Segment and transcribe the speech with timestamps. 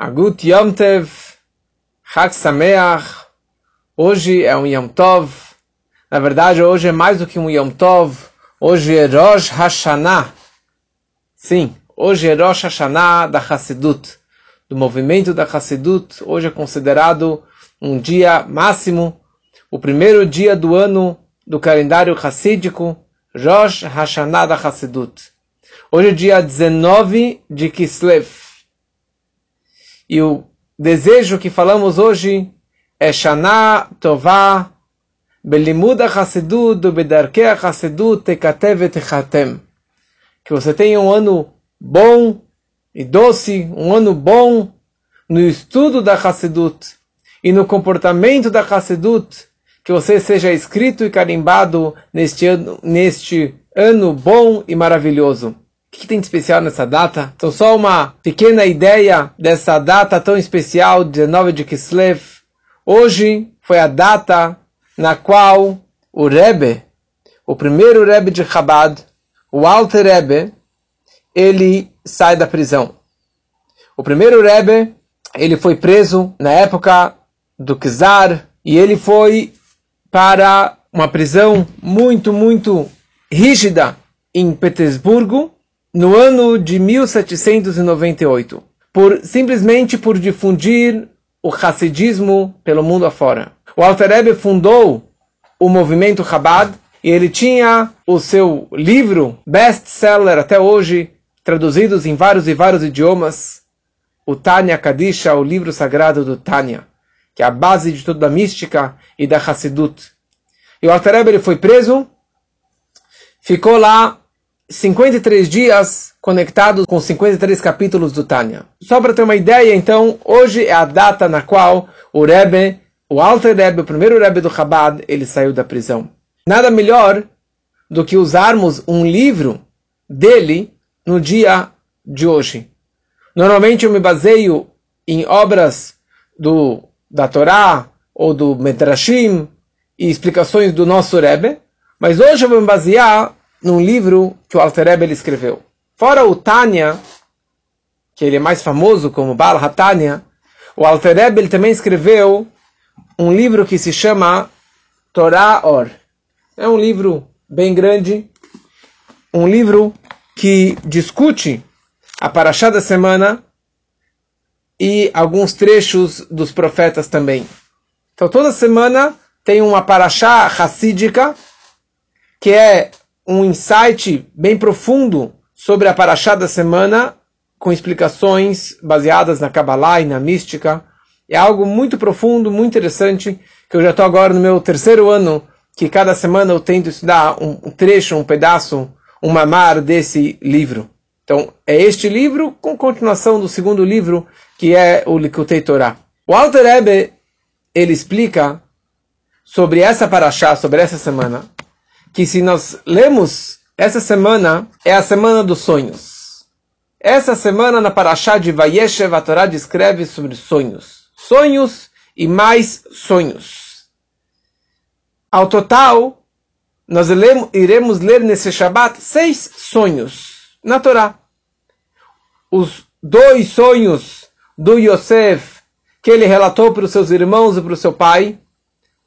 [0.00, 1.10] Agut Yom Tev,
[2.04, 3.26] Chag Sameach.
[3.96, 5.28] Hoje é um Yom Tov.
[6.08, 8.16] Na verdade, hoje é mais do que um Yom Tov.
[8.60, 10.32] Hoje é Rosh Hashanah.
[11.34, 14.20] Sim, hoje é Rosh Hashanah da Hassidut,
[14.68, 16.22] do movimento da Hassidut.
[16.24, 17.42] Hoje é considerado
[17.82, 19.20] um dia máximo,
[19.68, 22.96] o primeiro dia do ano do calendário hassídico,
[23.34, 25.32] Rosh Hashanah da Hassidut.
[25.90, 28.47] Hoje é dia 19 de Kislev.
[30.08, 30.44] E o
[30.78, 32.50] desejo que falamos hoje
[32.98, 34.70] é Shana Tová
[35.44, 39.60] Belimud HaSedut Bedarkei HaSedut Tekatev Techatem.
[40.44, 42.40] Que você tenha um ano bom
[42.94, 44.72] e doce, um ano bom
[45.28, 46.96] no estudo da Hassedut
[47.44, 49.46] e no comportamento da Hassedut,
[49.84, 55.54] que você seja escrito e carimbado neste ano, neste ano bom e maravilhoso.
[55.88, 57.32] O que tem de especial nessa data?
[57.34, 62.20] Então, só uma pequena ideia dessa data tão especial, 19 de Kislev.
[62.84, 64.56] Hoje foi a data
[64.96, 65.78] na qual
[66.12, 66.82] o Rebbe,
[67.46, 69.02] o primeiro Rebbe de Chabad,
[69.50, 70.52] o Alter Rebbe,
[71.34, 72.96] ele sai da prisão.
[73.96, 74.94] O primeiro Rebbe,
[75.34, 77.14] ele foi preso na época
[77.58, 79.54] do Czar e ele foi
[80.10, 82.88] para uma prisão muito, muito
[83.32, 83.96] rígida
[84.34, 85.57] em Petersburgo
[85.92, 91.08] no ano de 1798, por simplesmente por difundir
[91.42, 93.52] o Hassidismo pelo mundo afora.
[93.76, 95.10] O Alter fundou
[95.58, 96.72] o movimento Chabad
[97.02, 101.12] e ele tinha o seu livro best-seller até hoje,
[101.44, 103.62] traduzidos em vários e vários idiomas,
[104.26, 106.86] o Tanya Kadisha, o livro sagrado do Tanya,
[107.34, 110.12] que é a base de toda a mística e da Hassidut.
[110.82, 112.06] E o Alter ele foi preso,
[113.40, 114.20] ficou lá
[114.70, 118.66] 53 dias conectados com 53 capítulos do Tânia.
[118.82, 123.20] Só para ter uma ideia, então, hoje é a data na qual o Rebbe, o
[123.20, 126.10] Alter Rebbe, o primeiro Rebbe do Chabad, ele saiu da prisão.
[126.46, 127.22] Nada melhor
[127.90, 129.60] do que usarmos um livro
[130.08, 130.72] dele
[131.06, 131.68] no dia
[132.04, 132.70] de hoje.
[133.34, 134.66] Normalmente eu me baseio
[135.06, 135.94] em obras
[136.38, 139.48] do, da Torá ou do Medrashim
[139.98, 141.58] e explicações do nosso Rebbe,
[141.98, 145.62] mas hoje eu vou me basear num livro que o Alter Rebbe escreveu.
[145.96, 146.98] Fora o Tânia,
[148.14, 150.24] que ele é mais famoso como Baal HaTanya,
[150.76, 152.46] o Alter ele também escreveu
[153.18, 154.48] um livro que se chama
[155.12, 155.90] Torah Or.
[156.56, 158.30] É um livro bem grande,
[159.34, 159.92] um livro
[160.36, 161.64] que discute
[162.20, 163.42] a Parashá da semana
[164.78, 167.48] e alguns trechos dos profetas também.
[168.14, 171.34] Então toda semana tem uma Parashá racídica,
[172.40, 172.92] que é
[173.28, 177.14] um insight bem profundo sobre a Paraxá da semana,
[177.58, 180.82] com explicações baseadas na Kabbalah e na mística.
[181.28, 185.46] É algo muito profundo, muito interessante, que eu já estou agora no meu terceiro ano,
[185.76, 188.90] que cada semana eu tento estudar um trecho, um pedaço,
[189.22, 190.88] um mamar desse livro.
[191.22, 195.98] Então, é este livro com continuação do segundo livro, que é o Likutei Torah.
[196.26, 197.12] O Alter Rebbe,
[197.74, 198.62] ele explica
[199.44, 201.44] sobre essa paraxá, sobre essa semana,
[202.12, 206.46] que se nós lemos essa semana, é a semana dos sonhos.
[207.00, 211.08] Essa semana na Parashá de Vayeshev, a Torá descreve sobre sonhos.
[211.16, 213.86] Sonhos e mais sonhos.
[215.30, 216.24] Ao total,
[216.86, 217.08] nós
[217.52, 221.18] iremos ler nesse Shabat seis sonhos na Torá.
[222.50, 224.26] Os dois sonhos
[224.56, 225.60] do Yosef,
[226.02, 228.40] que ele relatou para os seus irmãos e para o seu pai,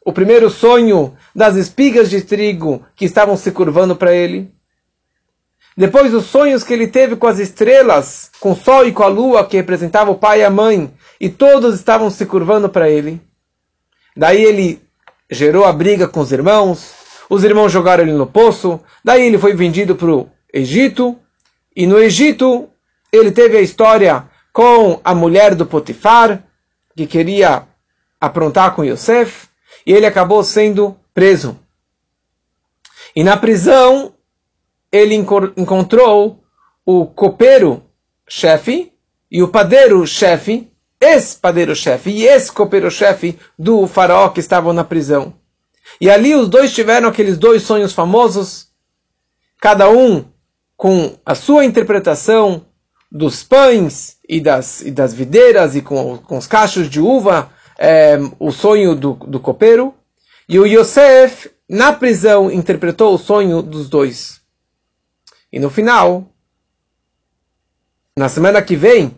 [0.04, 4.52] o primeiro sonho das espigas de trigo que estavam se curvando para ele.
[5.78, 9.08] Depois os sonhos que ele teve com as estrelas, com o sol e com a
[9.08, 13.22] lua que representavam o pai e a mãe, e todos estavam se curvando para ele.
[14.16, 14.82] Daí ele
[15.30, 16.94] gerou a briga com os irmãos,
[17.30, 21.18] os irmãos jogaram ele no poço, daí ele foi vendido para o Egito,
[21.74, 22.68] e no Egito
[23.12, 26.44] ele teve a história com a mulher do Potifar,
[26.96, 27.64] que queria
[28.20, 29.48] aprontar com Yosef,
[29.86, 31.58] e ele acabou sendo preso.
[33.16, 34.14] E na prisão,
[34.92, 36.44] ele encontrou
[36.86, 38.92] o copeiro-chefe
[39.30, 45.34] e o padeiro-chefe, ex-padeiro-chefe e ex-copeiro-chefe do faraó que estavam na prisão.
[46.00, 48.68] E ali os dois tiveram aqueles dois sonhos famosos,
[49.60, 50.26] cada um
[50.78, 52.66] com a sua interpretação
[53.12, 57.52] dos pães e das, e das videiras e com, com os cachos de uva
[57.84, 59.92] é, o sonho do, do copeiro,
[60.48, 64.40] e o Yosef, na prisão, interpretou o sonho dos dois.
[65.52, 66.30] E no final,
[68.16, 69.18] na semana que vem,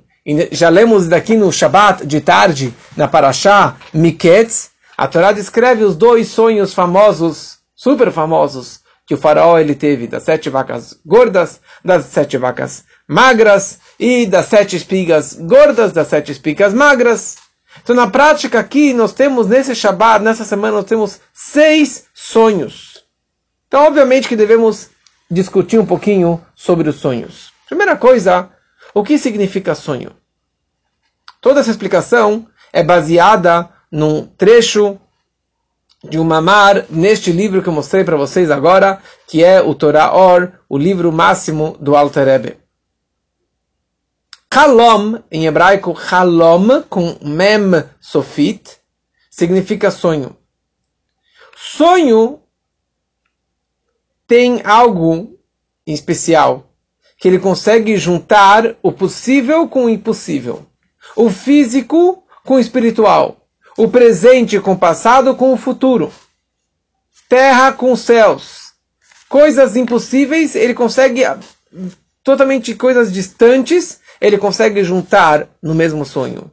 [0.50, 6.30] já lemos daqui no Shabat de tarde, na Parashá Miketz, a Torá descreve os dois
[6.30, 12.38] sonhos famosos, super famosos, que o faraó ele teve, das sete vacas gordas, das sete
[12.38, 17.43] vacas magras e das sete espigas gordas, das sete espigas magras.
[17.82, 23.04] Então, na prática aqui, nós temos nesse Shabat, nessa semana, nós temos seis sonhos.
[23.68, 24.90] Então, obviamente que devemos
[25.30, 27.52] discutir um pouquinho sobre os sonhos.
[27.68, 28.50] Primeira coisa,
[28.94, 30.12] o que significa sonho?
[31.42, 35.00] Toda essa explicação é baseada num trecho
[36.04, 40.16] de um mamar neste livro que eu mostrei para vocês agora, que é o Torah
[40.16, 42.63] Or, o livro máximo do Alter Rebbe.
[44.56, 48.78] Halom, em hebraico, halom, com mem sofit,
[49.28, 50.38] significa sonho.
[51.58, 52.40] Sonho
[54.28, 55.40] tem algo
[55.88, 56.70] em especial,
[57.18, 60.68] que ele consegue juntar o possível com o impossível,
[61.16, 66.14] o físico com o espiritual, o presente com o passado com o futuro,
[67.28, 68.74] terra com os céus,
[69.28, 71.24] coisas impossíveis, ele consegue
[72.24, 76.50] totalmente coisas distantes, ele consegue juntar no mesmo sonho.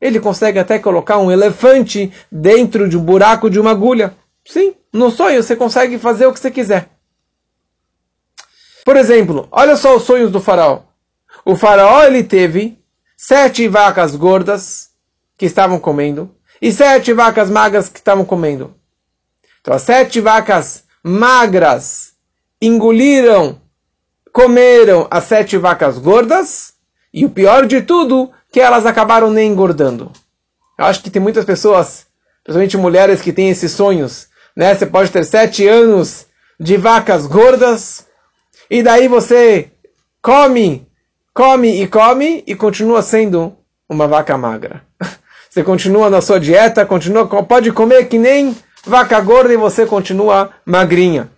[0.00, 4.16] Ele consegue até colocar um elefante dentro de um buraco de uma agulha.
[4.44, 6.90] Sim, no sonho você consegue fazer o que você quiser.
[8.84, 10.82] Por exemplo, olha só os sonhos do faraó.
[11.44, 12.78] O faraó ele teve
[13.16, 14.90] sete vacas gordas
[15.36, 18.76] que estavam comendo e sete vacas magras que estavam comendo.
[19.60, 22.12] Então as sete vacas magras
[22.60, 23.60] engoliram,
[24.32, 26.71] comeram as sete vacas gordas
[27.12, 30.10] e o pior de tudo que elas acabaram nem engordando.
[30.78, 32.06] Eu acho que tem muitas pessoas,
[32.42, 34.74] principalmente mulheres que têm esses sonhos, né?
[34.74, 36.26] Você pode ter sete anos
[36.58, 38.06] de vacas gordas
[38.70, 39.70] e daí você
[40.22, 40.86] come,
[41.34, 43.56] come e come e continua sendo
[43.88, 44.82] uma vaca magra.
[45.50, 48.56] Você continua na sua dieta, continua, pode comer que nem
[48.86, 51.30] vaca gorda e você continua magrinha.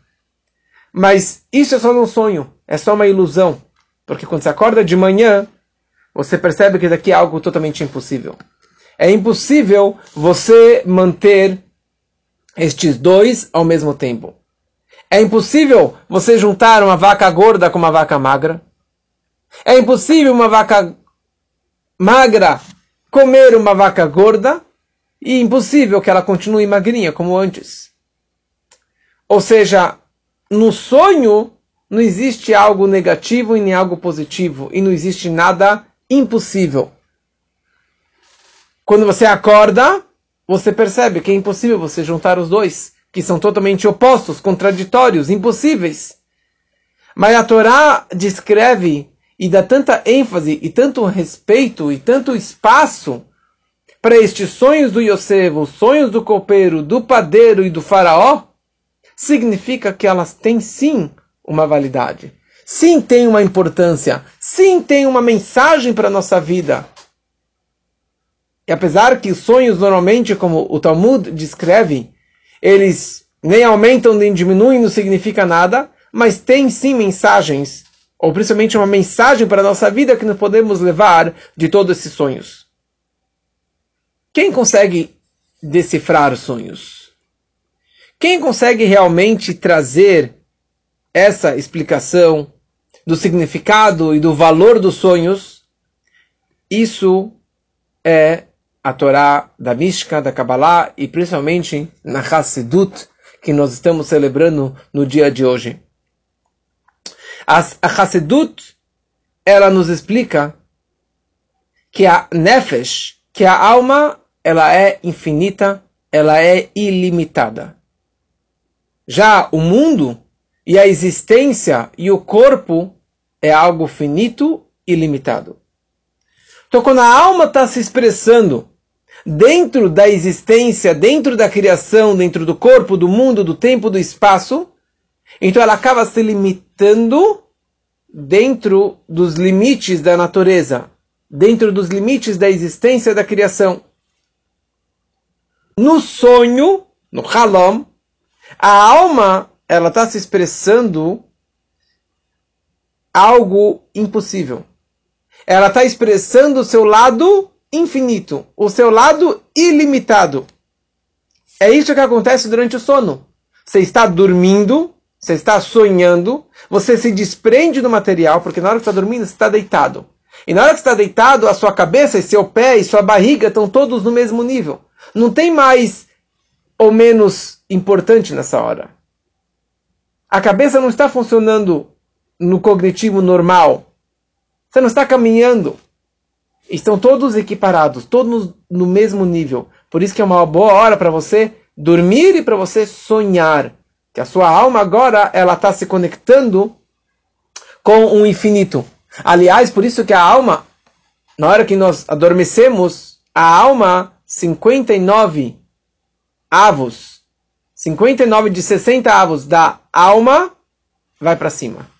[0.92, 3.60] Mas isso é só um sonho, é só uma ilusão.
[4.06, 5.48] Porque quando você acorda de manhã,
[6.14, 8.36] você percebe que daqui é algo totalmente impossível.
[8.96, 11.58] É impossível você manter
[12.56, 14.34] estes dois ao mesmo tempo.
[15.10, 18.62] É impossível você juntar uma vaca gorda com uma vaca magra.
[19.64, 20.96] É impossível uma vaca
[21.98, 22.60] magra
[23.10, 24.60] comer uma vaca gorda
[25.20, 27.90] e impossível que ela continue magrinha como antes.
[29.28, 29.98] Ou seja,
[30.50, 31.52] no sonho
[31.88, 36.92] não existe algo negativo e nem algo positivo e não existe nada impossível.
[38.84, 40.04] Quando você acorda,
[40.46, 46.18] você percebe que é impossível você juntar os dois que são totalmente opostos, contraditórios, impossíveis.
[47.14, 49.08] Mas a Torá descreve
[49.38, 53.24] e dá tanta ênfase e tanto respeito e tanto espaço
[54.02, 58.42] para estes sonhos do Yosef, os sonhos do copeiro, do padeiro e do faraó,
[59.16, 61.10] significa que elas têm sim
[61.42, 62.34] uma validade.
[62.64, 64.24] Sim, tem uma importância.
[64.40, 66.88] Sim, tem uma mensagem para a nossa vida.
[68.66, 72.10] E apesar que os sonhos normalmente, como o Talmud descreve,
[72.62, 77.84] eles nem aumentam nem diminuem, não significa nada, mas tem sim mensagens,
[78.18, 82.14] ou principalmente uma mensagem para a nossa vida que nós podemos levar de todos esses
[82.14, 82.66] sonhos.
[84.32, 85.14] Quem consegue
[85.62, 87.12] decifrar os sonhos?
[88.18, 90.36] Quem consegue realmente trazer
[91.12, 92.53] essa explicação
[93.06, 95.64] do significado e do valor dos sonhos?
[96.70, 97.32] Isso
[98.02, 98.44] é
[98.82, 103.08] a Torá da Mishka, da Kabbalah e principalmente na Hassidut,
[103.42, 105.80] que nós estamos celebrando no dia de hoje.
[107.46, 108.76] A, a Hassidut,
[109.44, 110.54] ela nos explica
[111.90, 117.76] que a Nefesh, que a alma, ela é infinita, ela é ilimitada.
[119.06, 120.20] Já o mundo
[120.66, 122.93] e a existência e o corpo
[123.44, 125.58] é algo finito e limitado.
[126.66, 128.70] Então, quando a alma está se expressando
[129.26, 134.70] dentro da existência, dentro da criação, dentro do corpo, do mundo, do tempo, do espaço,
[135.42, 137.42] então ela acaba se limitando
[138.08, 140.90] dentro dos limites da natureza,
[141.30, 143.82] dentro dos limites da existência da criação.
[145.78, 147.84] No sonho, no halom,
[148.58, 151.22] a alma ela está se expressando
[153.14, 154.64] algo impossível.
[155.46, 160.44] Ela está expressando o seu lado infinito, o seu lado ilimitado.
[161.60, 163.26] É isso que acontece durante o sono.
[163.64, 168.82] Você está dormindo, você está sonhando, você se desprende do material, porque na hora que
[168.82, 170.06] está dormindo, você está deitado.
[170.46, 173.48] E na hora que está deitado, a sua cabeça e seu pé e sua barriga
[173.48, 174.80] estão todos no mesmo nível.
[175.14, 176.06] Não tem mais
[176.76, 178.90] ou menos importante nessa hora.
[180.28, 181.93] A cabeça não está funcionando
[182.38, 183.86] no cognitivo normal.
[184.70, 185.76] Você não está caminhando.
[186.68, 189.68] Estão todos equiparados, todos no mesmo nível.
[189.90, 193.72] Por isso que é uma boa hora para você dormir e para você sonhar.
[194.12, 196.74] Que a sua alma agora ela está se conectando
[197.82, 198.84] com o infinito.
[199.22, 200.66] Aliás, por isso que a alma,
[201.38, 205.56] na hora que nós adormecemos, a alma, 59
[206.50, 207.20] avos,
[207.74, 210.52] 59 de 60 avos da alma
[211.20, 211.93] vai para cima.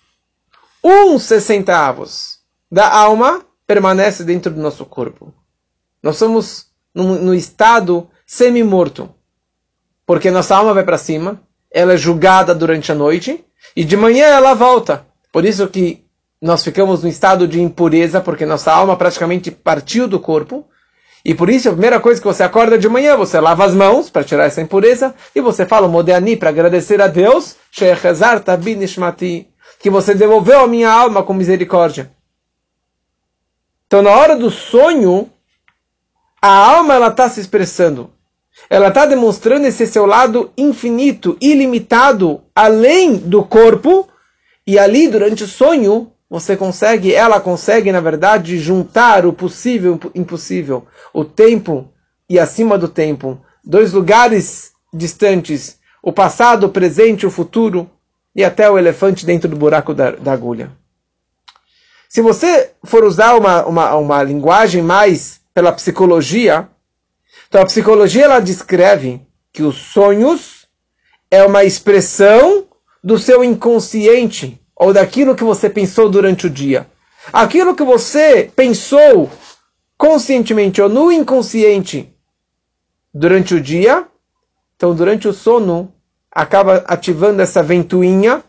[0.87, 2.37] Um 60 avos
[2.71, 5.33] da alma permanece dentro do nosso corpo.
[6.03, 9.09] Nós somos no, estado semi-morto.
[10.05, 13.43] Porque nossa alma vai para cima, ela é julgada durante a noite,
[13.75, 15.07] e de manhã ela volta.
[15.33, 16.05] Por isso que
[16.39, 20.67] nós ficamos no estado de impureza, porque nossa alma praticamente partiu do corpo.
[21.25, 24.11] E por isso a primeira coisa que você acorda de manhã, você lava as mãos
[24.11, 27.55] para tirar essa impureza, e você fala o Modeani para agradecer a Deus,
[29.85, 32.11] que você devolveu a minha alma com misericórdia.
[33.85, 35.29] Então, na hora do sonho,
[36.41, 38.09] a alma ela está se expressando.
[38.67, 44.09] Ela está demonstrando esse seu lado infinito, ilimitado, além do corpo.
[44.65, 50.07] E ali, durante o sonho, você consegue, ela consegue, na verdade, juntar o possível e
[50.07, 50.87] o impossível.
[51.13, 51.93] O tempo
[52.27, 53.39] e acima do tempo.
[53.63, 55.77] Dois lugares distantes.
[56.01, 57.87] O passado, o presente, o futuro.
[58.35, 60.71] E até o elefante dentro do buraco da, da agulha.
[62.09, 66.67] Se você for usar uma, uma, uma linguagem mais pela psicologia,
[67.47, 70.67] então a psicologia ela descreve que os sonhos
[71.31, 72.67] é uma expressão
[73.03, 76.87] do seu inconsciente ou daquilo que você pensou durante o dia.
[77.31, 79.29] Aquilo que você pensou
[79.97, 82.13] conscientemente ou no inconsciente
[83.13, 84.05] durante o dia,
[84.75, 85.93] então durante o sono
[86.35, 88.43] acaba ativando essa ventoinha,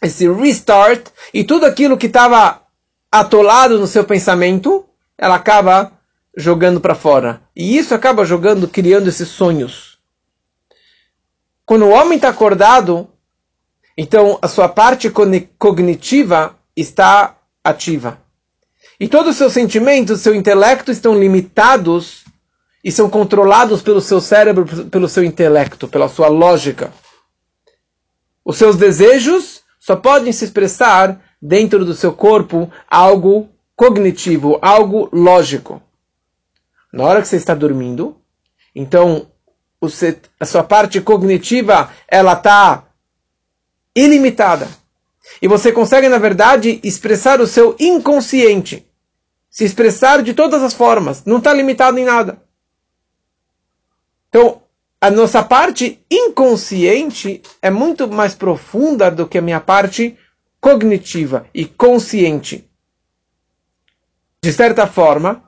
[0.00, 2.62] esse restart e tudo aquilo que estava
[3.10, 4.86] atolado no seu pensamento,
[5.18, 5.92] ela acaba
[6.34, 7.42] jogando para fora.
[7.54, 9.98] E isso acaba jogando, criando esses sonhos.
[11.66, 13.08] Quando o homem está acordado,
[13.96, 15.12] então a sua parte
[15.58, 18.18] cognitiva está ativa.
[18.98, 22.24] E todos os seus sentimentos, seu intelecto estão limitados
[22.82, 26.90] e são controlados pelo seu cérebro, pelo seu intelecto, pela sua lógica.
[28.44, 35.82] Os seus desejos só podem se expressar dentro do seu corpo algo cognitivo, algo lógico.
[36.92, 38.16] Na hora que você está dormindo,
[38.74, 39.26] então
[40.38, 42.84] a sua parte cognitiva ela está
[43.96, 44.68] ilimitada.
[45.40, 48.86] E você consegue, na verdade, expressar o seu inconsciente.
[49.50, 51.24] Se expressar de todas as formas.
[51.24, 52.42] Não está limitado em nada.
[54.28, 54.61] Então,
[55.02, 60.16] a nossa parte inconsciente é muito mais profunda do que a minha parte
[60.60, 62.70] cognitiva e consciente.
[64.40, 65.42] De certa forma,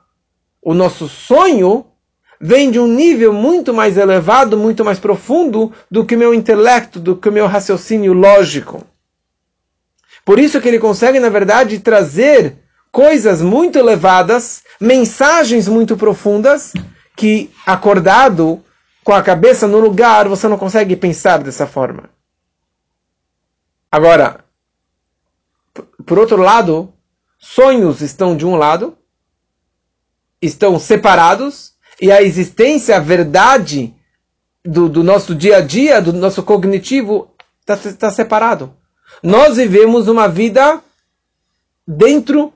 [0.61, 1.85] o nosso sonho
[2.37, 7.15] vem de um nível muito mais elevado, muito mais profundo do que meu intelecto, do
[7.15, 8.85] que meu raciocínio lógico.
[10.25, 12.57] Por isso que ele consegue, na verdade, trazer
[12.91, 16.73] coisas muito elevadas, mensagens muito profundas,
[17.15, 18.61] que acordado
[19.05, 22.09] com a cabeça no lugar, você não consegue pensar dessa forma.
[23.91, 24.43] Agora,
[26.03, 26.91] por outro lado,
[27.37, 28.97] sonhos estão de um lado,
[30.41, 33.93] estão separados, e a existência, a verdade
[34.65, 38.75] do, do nosso dia a dia, do nosso cognitivo, está tá separado.
[39.21, 40.81] Nós vivemos uma vida
[41.87, 42.51] dentro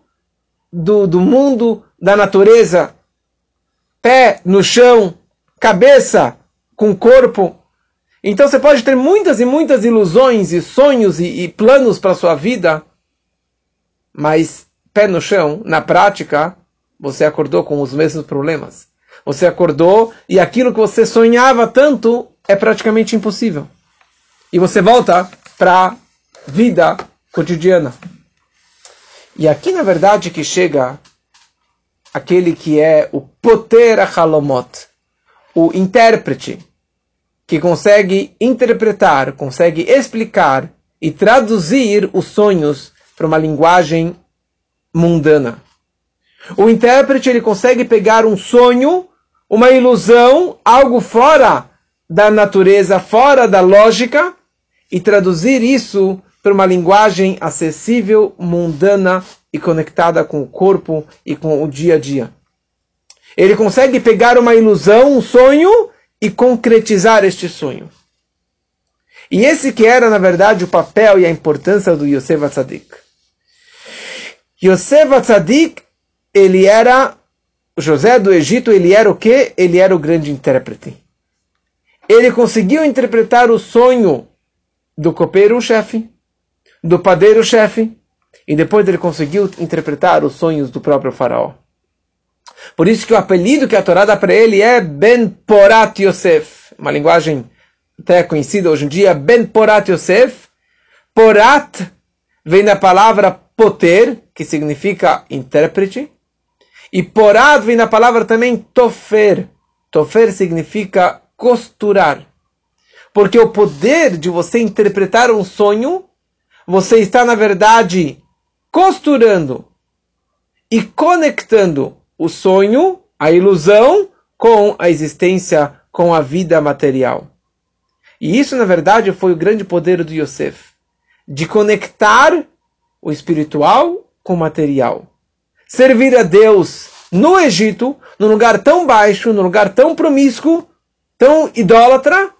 [0.74, 2.96] do, do mundo da natureza,
[4.01, 5.13] pé no chão,
[5.60, 6.38] cabeça
[6.79, 7.62] com corpo.
[8.24, 12.36] Então você pode ter muitas e muitas ilusões e sonhos e, e planos para sua
[12.36, 12.81] vida,
[14.13, 16.55] mas pé no chão, na prática,
[16.98, 18.88] você acordou com os mesmos problemas.
[19.25, 23.67] Você acordou e aquilo que você sonhava tanto é praticamente impossível.
[24.53, 25.95] E você volta para a
[26.48, 26.95] vida
[27.33, 27.93] cotidiana.
[29.36, 30.98] E aqui, na verdade, que chega
[32.13, 34.88] aquele que é o Poter Halomot,
[35.53, 36.69] o intérprete,
[37.50, 44.15] que consegue interpretar, consegue explicar e traduzir os sonhos para uma linguagem
[44.94, 45.60] mundana.
[46.56, 49.08] O intérprete ele consegue pegar um sonho,
[49.50, 51.72] uma ilusão, algo fora
[52.08, 54.36] da natureza, fora da lógica
[54.91, 61.63] e traduzir isso para uma linguagem acessível, mundana e conectada com o corpo e com
[61.63, 62.32] o dia a dia.
[63.36, 65.89] Ele consegue pegar uma ilusão, um sonho
[66.22, 67.90] e concretizar este sonho.
[69.32, 72.88] E esse que era, na verdade, o papel e a importância do Yosef Atzadik.
[74.62, 75.84] Yosef Atzadik,
[76.34, 77.16] ele era,
[77.78, 79.54] José do Egito, ele era o quê?
[79.56, 80.98] Ele era o grande intérprete.
[82.08, 84.28] Ele conseguiu interpretar o sonho
[84.98, 86.10] do copeiro-chefe,
[86.84, 87.96] do padeiro-chefe,
[88.48, 91.54] e depois ele conseguiu interpretar os sonhos do próprio faraó.
[92.76, 96.74] Por isso que o apelido que a Torá dá para ele é Ben Porat Yosef,
[96.78, 97.50] uma linguagem
[98.00, 100.48] até conhecida hoje em dia, Ben Porat Yosef.
[101.14, 101.92] Porat
[102.46, 106.12] vem da palavra poter, que significa intérprete,
[106.92, 109.48] e Porat vem da palavra também tofer.
[109.92, 112.26] Tofer significa costurar.
[113.14, 116.06] Porque o poder de você interpretar um sonho,
[116.66, 118.24] você está, na verdade,
[118.72, 119.68] costurando
[120.72, 127.28] e conectando o sonho, a ilusão, com a existência, com a vida material.
[128.20, 130.74] E isso, na verdade, foi o grande poder do Yosef,
[131.26, 132.44] de conectar
[133.02, 135.08] o espiritual com o material.
[135.66, 140.68] Servir a Deus no Egito, num lugar tão baixo, num lugar tão promíscuo,
[141.18, 142.32] tão idólatra,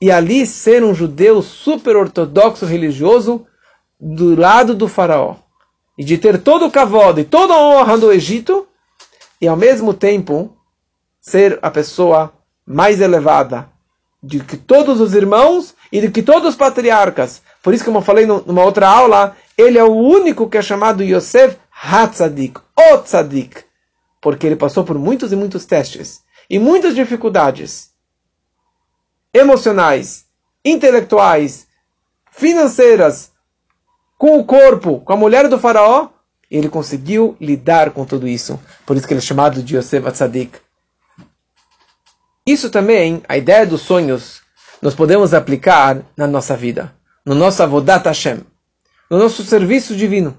[0.00, 3.46] e ali ser um judeu super ortodoxo religioso
[4.00, 5.36] do lado do faraó.
[5.98, 8.65] E de ter todo o cavalo e toda a honra do Egito,
[9.40, 10.56] e ao mesmo tempo
[11.20, 12.32] ser a pessoa
[12.66, 13.68] mais elevada,
[14.22, 17.42] de que todos os irmãos e de que todos os patriarcas.
[17.62, 21.02] Por isso, como eu falei numa outra aula, ele é o único que é chamado
[21.02, 23.64] Yosef Hatzadik, o Tzadik,
[24.20, 27.90] porque ele passou por muitos e muitos testes e muitas dificuldades
[29.32, 30.24] emocionais,
[30.64, 31.66] intelectuais,
[32.30, 33.32] financeiras,
[34.18, 36.08] com o corpo, com a mulher do faraó,
[36.50, 38.60] ele conseguiu lidar com tudo isso.
[38.84, 40.58] Por isso que ele é chamado de Yosef Atzadik.
[42.46, 44.40] Isso também, a ideia dos sonhos,
[44.80, 48.40] nós podemos aplicar na nossa vida, no nosso Avodat Hashem,
[49.10, 50.36] no nosso serviço divino.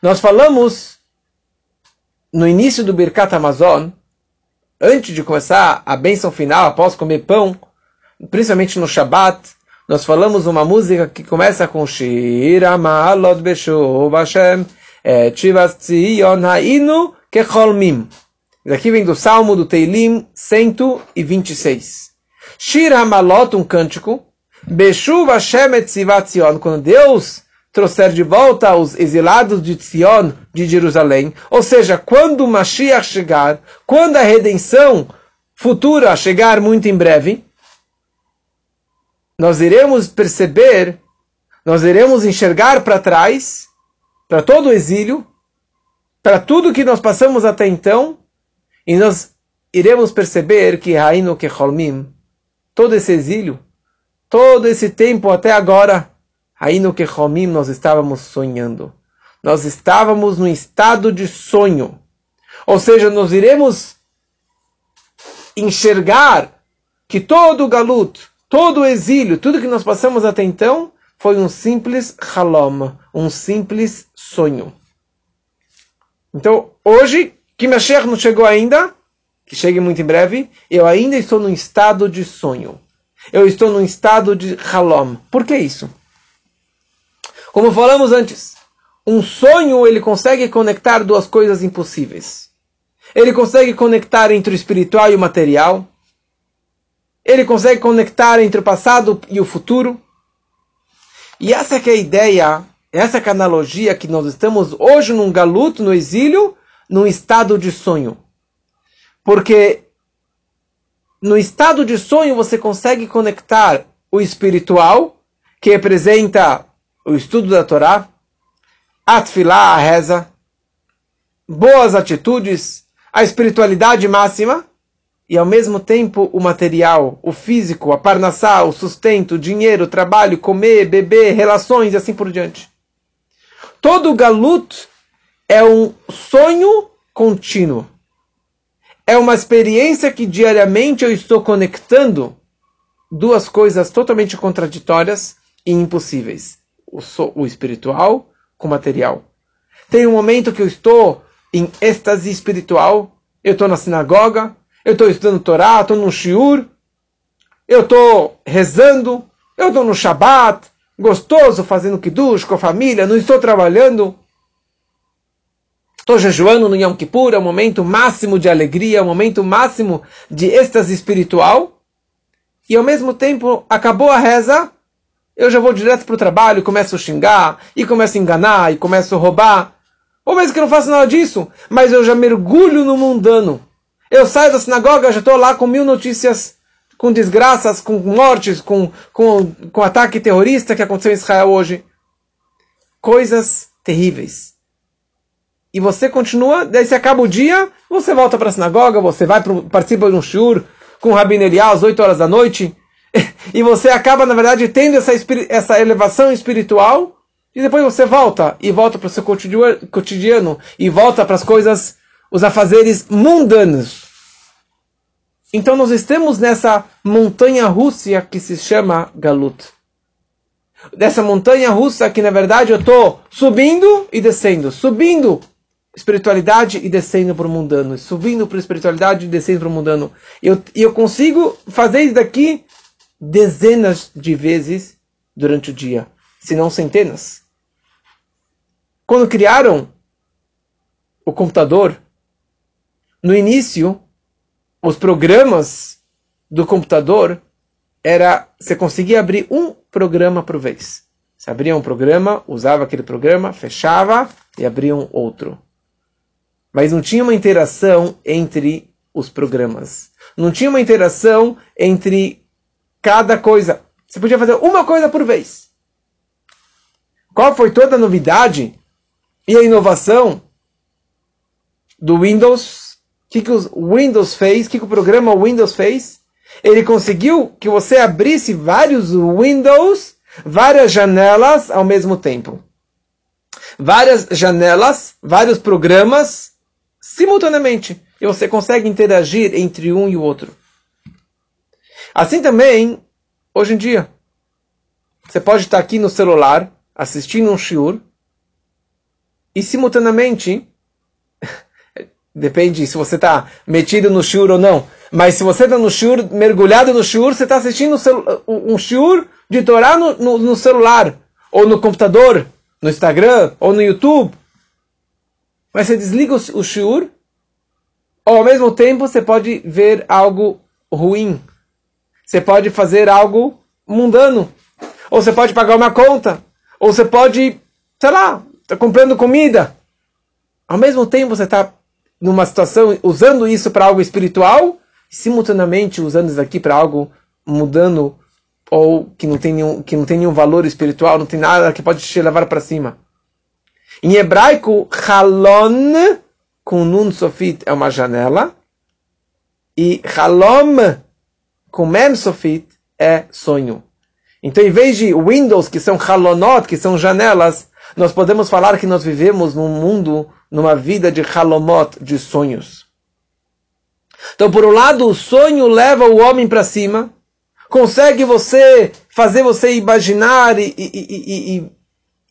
[0.00, 0.98] Nós falamos
[2.32, 3.90] no início do Birkat Amazon,
[4.80, 7.58] antes de começar a bênção final, após comer pão,
[8.30, 9.50] principalmente no Shabat,
[9.88, 14.66] nós falamos uma música que começa com Shira Ma'alot Beshuv Hashem
[15.04, 18.08] Ha'inu Kecholmim.
[18.64, 22.10] Daqui vem do Salmo do Teilim 126.
[22.58, 24.26] Shir Hamalot, um cântico.
[24.66, 26.58] Beshuv Hashem et Zion.
[26.58, 31.32] Quando Deus trouxer de volta os exilados de Tzion, de Jerusalém.
[31.50, 35.08] Ou seja, quando o Mashiach chegar, quando a redenção
[35.54, 37.44] futura chegar muito em breve,
[39.38, 40.98] nós iremos perceber,
[41.64, 43.67] nós iremos enxergar para trás,
[44.28, 45.26] para todo o exílio,
[46.22, 48.18] para tudo que nós passamos até então,
[48.86, 49.34] e nós
[49.72, 52.14] iremos perceber que Hainu Kecholmim,
[52.74, 53.58] todo esse exílio,
[54.28, 56.10] todo esse tempo até agora,
[56.60, 58.92] Hainu Kecholmim, nós estávamos sonhando.
[59.42, 61.98] Nós estávamos no estado de sonho.
[62.66, 63.96] Ou seja, nós iremos
[65.56, 66.62] enxergar
[67.08, 71.48] que todo o galut, todo o exílio, tudo que nós passamos até então, foi um
[71.48, 74.72] simples halom, um simples sonho.
[76.32, 78.94] Então, hoje, que Mashiach não chegou ainda,
[79.44, 82.80] que chegue muito em breve, eu ainda estou num estado de sonho.
[83.32, 85.16] Eu estou num estado de halom.
[85.30, 85.90] Por que isso?
[87.52, 88.54] Como falamos antes,
[89.06, 92.50] um sonho ele consegue conectar duas coisas impossíveis.
[93.14, 95.88] Ele consegue conectar entre o espiritual e o material.
[97.24, 100.00] Ele consegue conectar entre o passado e o futuro.
[101.40, 105.30] E essa é, é a ideia, essa é a analogia que nós estamos hoje num
[105.30, 106.56] galuto, no exílio,
[106.90, 108.18] num estado de sonho.
[109.22, 109.84] Porque
[111.22, 115.22] no estado de sonho você consegue conectar o espiritual,
[115.60, 116.66] que representa
[117.04, 118.08] o estudo da Torá,
[119.06, 120.28] a a reza,
[121.48, 124.67] boas atitudes, a espiritualidade máxima,
[125.28, 129.88] e ao mesmo tempo o material, o físico, a parnassá, o sustento, o dinheiro, o
[129.88, 132.70] trabalho, comer, beber, relações e assim por diante.
[133.80, 134.88] Todo galut
[135.48, 137.86] é um sonho contínuo.
[139.06, 142.36] É uma experiência que diariamente eu estou conectando
[143.10, 149.24] duas coisas totalmente contraditórias e impossíveis: o, so, o espiritual com o material.
[149.90, 155.08] Tem um momento que eu estou em êxtase espiritual, eu estou na sinagoga, eu estou
[155.08, 156.64] estudando Torá, estou no shiur,
[157.66, 159.24] eu estou rezando,
[159.56, 164.14] eu estou no Shabat, gostoso, fazendo kiddush com a família, não estou trabalhando.
[165.98, 170.02] Estou jejuando no Yom Kippur, é o momento máximo de alegria, é o momento máximo
[170.30, 171.82] de êxtase espiritual.
[172.68, 174.70] E ao mesmo tempo, acabou a reza,
[175.36, 178.76] eu já vou direto para o trabalho, começo a xingar, e começo a enganar, e
[178.76, 179.74] começo a roubar.
[180.24, 183.67] Ou mesmo que eu não faça nada disso, mas eu já mergulho no mundano.
[184.10, 186.56] Eu saio da sinagoga, já estou lá com mil notícias,
[186.96, 191.84] com desgraças, com mortes, com, com, com ataque terrorista que aconteceu em Israel hoje.
[193.00, 194.58] Coisas terríveis
[195.72, 199.42] e você continua, daí se acaba o dia, você volta para a sinagoga, você vai
[199.42, 200.64] pro, participa de um shur
[201.00, 202.74] com o Rabino Elial às 8 horas da noite,
[203.52, 205.12] e você acaba, na verdade, tendo essa,
[205.48, 207.16] essa elevação espiritual,
[207.54, 211.96] e depois você volta, e volta para o seu cotidiano, e volta para as coisas,
[212.30, 214.06] os afazeres mundanos.
[215.52, 219.68] Então nós estamos nessa montanha russa que se chama Galut.
[220.96, 225.40] Dessa montanha russa que na verdade eu estou subindo e descendo, subindo
[225.96, 230.12] espiritualidade e descendo para o mundano, subindo para a espiritualidade e descendo para o mundano.
[230.42, 232.64] E eu, eu consigo fazer isso daqui
[233.20, 234.96] dezenas de vezes
[235.36, 236.06] durante o dia,
[236.38, 237.42] se não centenas.
[239.06, 239.88] Quando criaram
[241.24, 241.96] o computador,
[243.22, 244.00] no início,
[244.82, 245.98] os programas
[246.50, 247.40] do computador
[248.02, 251.04] era você conseguia abrir um programa por vez.
[251.36, 255.58] Você abria um programa, usava aquele programa, fechava e abria um outro
[256.72, 260.12] mas não tinha uma interação entre os programas.
[260.36, 262.46] Não tinha uma interação entre
[263.02, 263.82] cada coisa.
[264.06, 265.70] Você podia fazer uma coisa por vez.
[267.34, 268.78] Qual foi toda a novidade
[269.46, 270.42] e a inovação
[271.98, 272.87] do Windows?
[273.30, 274.66] Que, que o Windows fez?
[274.66, 276.20] O que, que o programa Windows fez?
[276.62, 280.14] Ele conseguiu que você abrisse vários Windows,
[280.44, 282.62] várias janelas ao mesmo tempo.
[283.78, 286.52] Várias janelas, vários programas
[287.00, 288.00] simultaneamente.
[288.20, 290.56] E você consegue interagir entre um e o outro.
[292.14, 293.00] Assim também,
[293.54, 294.10] hoje em dia,
[295.28, 298.00] você pode estar aqui no celular, assistindo um shiur,
[299.54, 300.66] e simultaneamente,
[302.38, 306.30] depende se você está metido no shiur ou não, mas se você está no shiur,
[306.30, 307.96] mergulhado no shiur, você está assistindo
[308.46, 311.14] um shiur de Torá no, no, no celular,
[311.50, 312.46] ou no computador,
[312.80, 314.32] no Instagram, ou no YouTube,
[315.72, 317.08] mas você desliga o, shiur,
[318.24, 320.60] ou ao mesmo tempo você pode ver algo
[320.92, 321.40] ruim.
[322.26, 324.52] Você pode fazer algo mundano.
[325.10, 326.42] Ou você pode pagar uma conta.
[326.80, 327.60] Ou você pode,
[328.00, 329.76] sei lá, tá comprando comida.
[330.66, 331.72] Ao mesmo tempo você está
[332.20, 334.78] numa situação usando isso para algo espiritual,
[335.10, 337.10] simultaneamente usando isso aqui para algo
[337.46, 338.18] mudando
[338.70, 341.82] ou que não tem nenhum, que não tem nenhum valor espiritual, não tem nada que
[341.82, 342.98] pode te levar para cima.
[344.02, 346.18] Em hebraico, halon,
[346.62, 348.54] com nun sofit, é uma janela.
[349.76, 350.96] E halom,
[351.70, 352.66] com mem sofit,
[352.98, 353.82] é sonho.
[354.42, 358.86] Então, em vez de windows, que são halonot, que são janelas, nós podemos falar que
[358.86, 362.86] nós vivemos num mundo, numa vida de halomot, de sonhos.
[364.34, 367.12] Então, por um lado, o sonho leva o homem para cima,
[367.68, 371.72] consegue você fazer você imaginar e, e, e,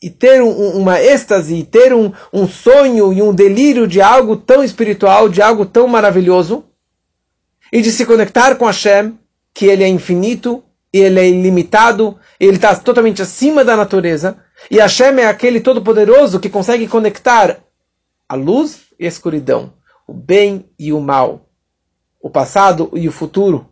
[0.02, 4.38] e ter um, uma êxtase, e ter um, um sonho e um delírio de algo
[4.38, 6.64] tão espiritual, de algo tão maravilhoso,
[7.74, 9.20] e de se conectar com Hashem,
[9.54, 14.38] que ele é infinito, ele é ilimitado, ele está totalmente acima da natureza,
[14.70, 17.60] e Hashem é aquele todo-poderoso que consegue conectar
[18.28, 19.74] a luz e a escuridão,
[20.08, 21.48] o bem e o mal,
[22.22, 23.70] o passado e o futuro.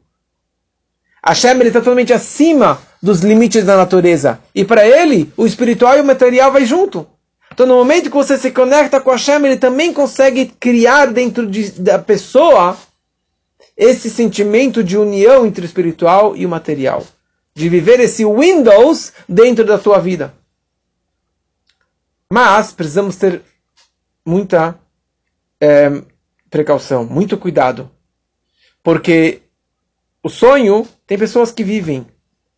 [1.26, 4.40] Hashem está totalmente acima dos limites da natureza.
[4.54, 7.08] E para ele, o espiritual e o material vai junto.
[7.52, 11.72] Então, no momento que você se conecta com Hashem, ele também consegue criar dentro de,
[11.82, 12.78] da pessoa
[13.76, 17.04] esse sentimento de união entre o espiritual e o material.
[17.56, 20.34] De viver esse Windows dentro da tua vida.
[22.32, 23.42] Mas precisamos ter
[24.26, 24.78] muita
[25.60, 26.02] é,
[26.50, 27.90] precaução, muito cuidado.
[28.84, 29.42] Porque
[30.24, 32.06] o sonho, tem pessoas que vivem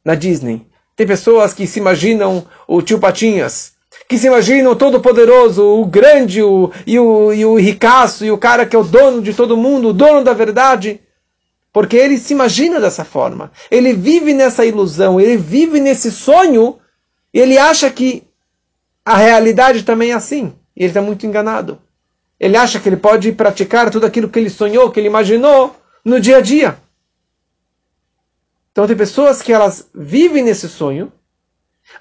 [0.03, 0.65] na Disney.
[0.95, 3.73] Tem pessoas que se imaginam o tio Patinhas,
[4.07, 8.37] que se imaginam o todo-poderoso, o grande, o, e, o, e o ricaço, e o
[8.37, 11.01] cara que é o dono de todo mundo, o dono da verdade.
[11.73, 13.51] Porque ele se imagina dessa forma.
[13.69, 16.79] Ele vive nessa ilusão, ele vive nesse sonho,
[17.33, 18.26] e ele acha que
[19.07, 20.53] a realidade também é assim.
[20.75, 21.79] E ele está muito enganado.
[22.37, 26.19] Ele acha que ele pode praticar tudo aquilo que ele sonhou, que ele imaginou no
[26.19, 26.77] dia a dia.
[28.69, 31.09] Então tem pessoas que elas vivem nesse sonho,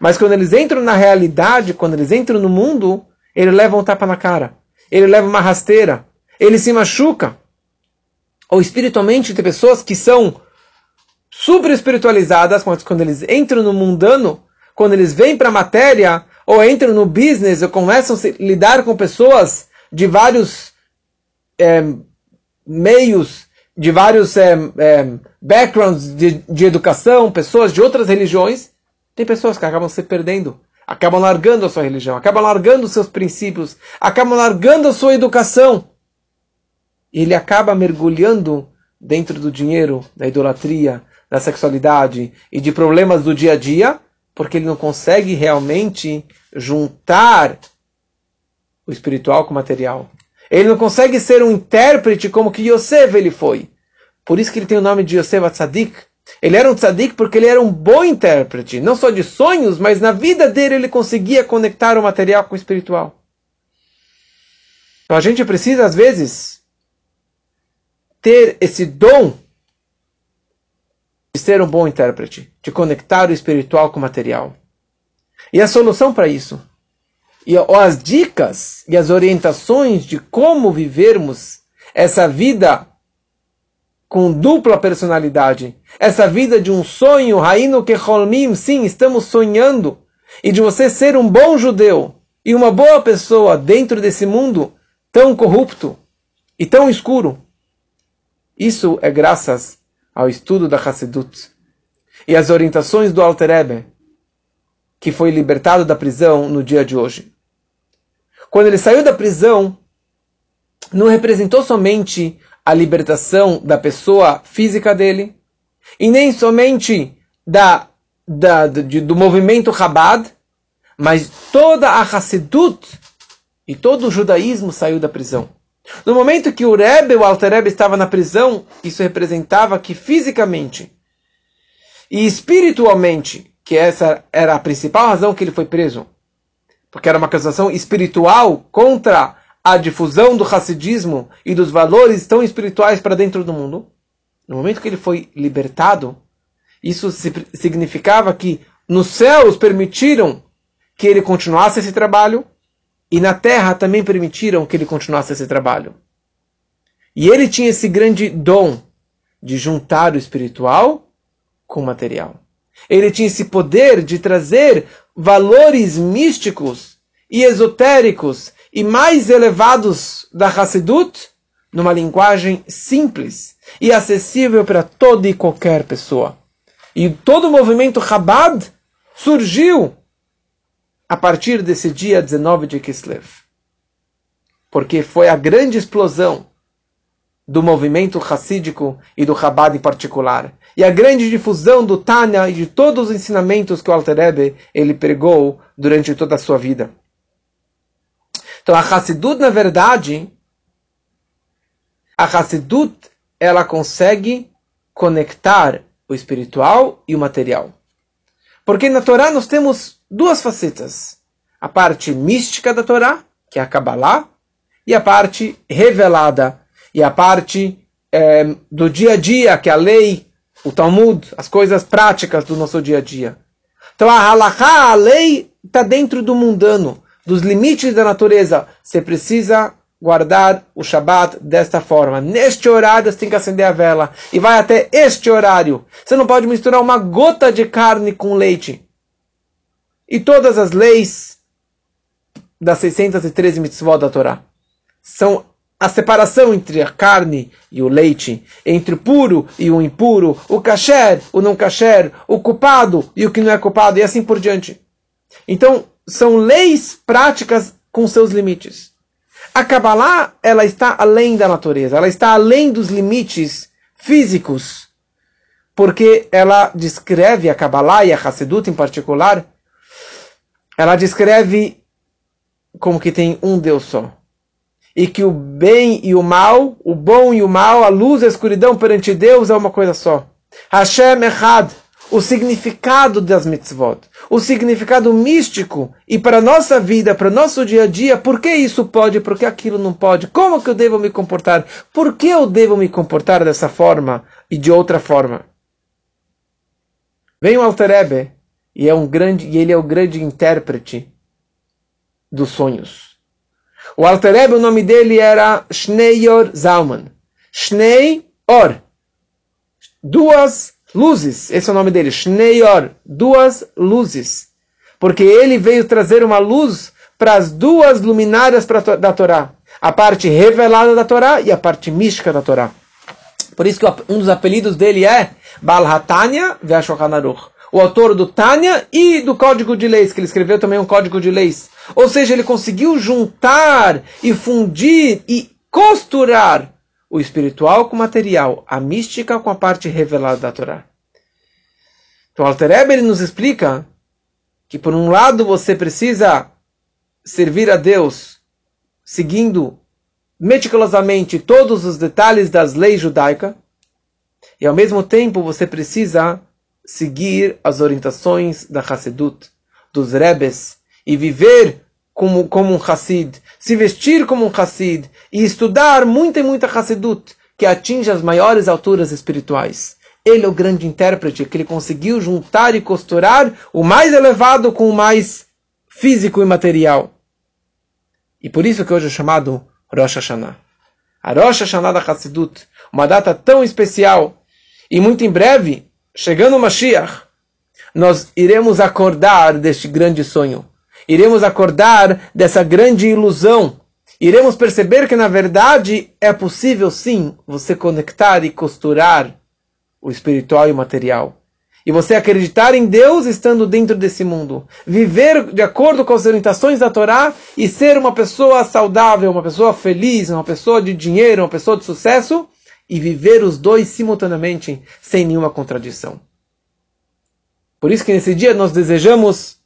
[0.01, 4.05] mas quando eles entram na realidade, quando eles entram no mundo, eles levam um tapa
[4.05, 4.57] na cara.
[4.91, 6.05] ele leva uma rasteira,
[6.41, 7.37] ele se machuca.
[8.51, 10.41] Ou espiritualmente tem pessoas que são
[11.31, 14.43] super espiritualizadas, quando eles entram no mundano,
[14.75, 18.97] quando eles vêm para a matéria, ou entram no business, ou começam a lidar com
[18.97, 20.73] pessoas de vários
[21.59, 21.83] é,
[22.65, 28.71] meios, de vários é, é, backgrounds de, de educação, pessoas de outras religiões,
[29.15, 33.09] tem pessoas que acabam se perdendo, acabam largando a sua religião, acabam largando os seus
[33.09, 35.91] princípios, acabam largando a sua educação.
[37.13, 38.69] E ele acaba mergulhando
[39.01, 43.99] dentro do dinheiro, da idolatria, da sexualidade e de problemas do dia a dia,
[44.37, 46.23] porque ele não consegue realmente
[46.55, 47.59] juntar
[48.87, 50.11] o espiritual com o material.
[50.51, 53.71] Ele não consegue ser um intérprete como que Yosef ele foi.
[54.27, 55.97] Por isso que ele tem o nome de Yosef Tzadik.
[56.43, 60.01] Ele era um tzadik porque ele era um bom intérprete, não só de sonhos, mas
[60.01, 63.23] na vida dele ele conseguia conectar o material com o espiritual.
[65.05, 66.61] Então a gente precisa, às vezes,
[68.21, 69.39] ter esse dom
[71.37, 74.57] de ser um bom intérprete, de conectar o espiritual com o material.
[75.53, 76.59] E a solução para isso,
[77.47, 81.61] e as dicas e as orientações de como vivermos
[81.95, 82.89] essa vida
[84.09, 89.99] com dupla personalidade, essa vida de um sonho, Raino Keholmim, sim, estamos sonhando,
[90.43, 94.73] e de você ser um bom judeu e uma boa pessoa dentro desse mundo
[95.13, 95.99] tão corrupto
[96.59, 97.43] e tão escuro.
[98.57, 99.85] Isso é graças
[100.17, 101.51] ao estudo da Hassedut
[102.27, 103.87] e as orientações do Alter Ebe,
[104.99, 107.31] que foi libertado da prisão no dia de hoje.
[108.51, 109.77] Quando ele saiu da prisão,
[110.91, 115.37] não representou somente a libertação da pessoa física dele,
[116.01, 117.15] e nem somente
[117.47, 117.91] da,
[118.27, 120.33] da, do, do movimento Chabad,
[120.97, 122.99] mas toda a Hassedut
[123.69, 125.51] e todo o judaísmo saiu da prisão.
[126.05, 130.93] No momento que o Rebbe, o Alter Rebbe, estava na prisão, isso representava que fisicamente
[132.11, 136.07] e espiritualmente, que essa era a principal razão que ele foi preso,
[136.91, 143.01] porque era uma acusação espiritual contra a difusão do racidismo e dos valores tão espirituais
[143.01, 143.89] para dentro do mundo.
[144.47, 146.17] No momento que ele foi libertado,
[146.81, 150.45] isso significava que nos céus permitiram
[150.97, 152.47] que ele continuasse esse trabalho
[153.11, 155.95] e na terra também permitiram que ele continuasse esse trabalho.
[157.15, 158.83] E ele tinha esse grande dom
[159.43, 161.09] de juntar o espiritual
[161.67, 162.41] com o material.
[162.91, 166.99] Ele tinha esse poder de trazer valores místicos
[167.31, 171.31] e esotéricos e mais elevados da Hassidut
[171.73, 176.39] numa linguagem simples e acessível para toda e qualquer pessoa.
[176.95, 178.73] E todo o movimento Chabad
[179.15, 179.95] surgiu
[181.09, 183.25] a partir desse dia 19 de Kislev.
[184.71, 186.47] Porque foi a grande explosão
[187.47, 190.53] do movimento racídico e do Chabad em particular.
[190.77, 194.57] E a grande difusão do Tânia e de todos os ensinamentos que o Alter Rebbe,
[194.75, 196.91] ele pregou durante toda a sua vida.
[198.63, 200.29] Então a Hassidut, na verdade,
[202.19, 202.97] a Hassidut,
[203.39, 204.51] ela consegue
[204.93, 207.73] conectar o espiritual e o material.
[208.67, 211.19] Porque na Torá nós temos duas facetas.
[211.61, 214.29] A parte mística da Torá, que é a Kabbalah,
[214.85, 216.61] e a parte revelada,
[216.93, 217.79] e a parte
[218.11, 220.27] é, do dia a dia, que é a lei,
[220.65, 223.39] o Talmud, as coisas práticas do nosso dia a dia.
[223.95, 228.67] Então a halakha, a lei, está dentro do mundano, dos limites da natureza.
[228.83, 229.75] Você precisa
[230.07, 232.21] guardar o Shabat desta forma.
[232.21, 234.13] Neste horário você tem que acender a vela.
[234.33, 235.85] E vai até este horário.
[236.05, 238.87] Você não pode misturar uma gota de carne com leite.
[240.09, 241.39] E todas as leis
[242.61, 244.43] das 613 mitzvot da Torá
[245.03, 245.45] são
[245.79, 250.61] a separação entre a carne e o leite, entre o puro e o impuro, o
[250.61, 254.39] kasher, o não kasher, o culpado e o que não é culpado, e assim por
[254.39, 254.81] diante.
[255.47, 258.96] Então, são leis práticas com seus limites.
[259.57, 264.89] A Kabbalah, ela está além da natureza, ela está além dos limites físicos,
[265.75, 269.47] porque ela descreve a Kabbalah e a Hassedut em particular
[270.77, 271.83] ela descreve
[272.79, 274.13] como que tem um Deus só.
[274.95, 278.27] E que o bem e o mal, o bom e o mal, a luz e
[278.27, 280.29] a escuridão perante Deus é uma coisa só.
[280.71, 281.71] Hashem Echad,
[282.11, 287.65] o significado das mitzvot, o significado místico e para a nossa vida, para o nosso
[287.65, 290.75] dia a dia, por que isso pode, por que aquilo não pode, como que eu
[290.75, 295.45] devo me comportar, por que eu devo me comportar dessa forma e de outra forma.
[297.43, 298.33] Vem o Alter Ebe
[298.75, 301.13] e é um grande e ele é o grande intérprete
[302.31, 303.17] dos sonhos.
[303.97, 307.07] O Alter o nome dele era Schneior Zalman.
[307.51, 308.83] Schnei Or.
[310.03, 311.51] Duas luzes.
[311.51, 312.11] Esse é o nome dele.
[312.11, 312.91] Schneior.
[313.05, 314.49] Duas luzes.
[314.99, 318.67] Porque ele veio trazer uma luz para as duas luminárias
[318.99, 319.51] da Torá.
[319.81, 322.71] A parte revelada da Torá e a parte mística da Torá.
[323.55, 325.31] Por isso que um dos apelidos dele é
[325.63, 330.27] Bal Hatanya Ve'Ashulchan Aruch o autor do Tânia e do Código de Leis, que ele
[330.27, 331.69] escreveu também um Código de Leis.
[331.95, 336.73] Ou seja, ele conseguiu juntar e fundir e costurar
[337.17, 340.85] o espiritual com o material, a mística com a parte revelada da Torá.
[342.31, 343.87] Então, Alter Eber nos explica
[344.69, 346.51] que, por um lado, você precisa
[347.25, 348.39] servir a Deus
[349.03, 349.79] seguindo
[350.39, 353.55] meticulosamente todos os detalhes das leis judaicas,
[354.61, 356.39] e ao mesmo tempo você precisa
[356.85, 359.51] seguir as orientações da Hassedut,
[359.91, 360.77] dos Rebes,
[361.07, 361.86] e viver
[362.17, 367.37] como, como um Hassid, se vestir como um Hassid, e estudar muita e muita Hassedut,
[367.59, 369.99] que atinge as maiores alturas espirituais.
[370.25, 374.89] Ele é o grande intérprete, que ele conseguiu juntar e costurar o mais elevado com
[374.89, 375.45] o mais
[375.91, 377.13] físico e material.
[378.43, 379.63] E por isso que hoje é chamado
[379.95, 380.57] Rosh Hashanah.
[381.23, 384.43] A Rosh Hashanah da Hassidut, uma data tão especial.
[384.91, 387.25] E muito em breve, chegando o Mashiach,
[387.95, 390.65] nós iremos acordar deste grande sonho.
[391.09, 393.81] Iremos acordar dessa grande ilusão.
[394.21, 399.37] Iremos perceber que, na verdade, é possível sim você conectar e costurar
[400.01, 401.37] o espiritual e o material.
[401.85, 404.67] E você acreditar em Deus estando dentro desse mundo.
[404.85, 409.73] Viver de acordo com as orientações da Torá e ser uma pessoa saudável, uma pessoa
[409.73, 412.49] feliz, uma pessoa de dinheiro, uma pessoa de sucesso
[412.89, 416.21] e viver os dois simultaneamente sem nenhuma contradição.
[417.81, 419.59] Por isso que nesse dia nós desejamos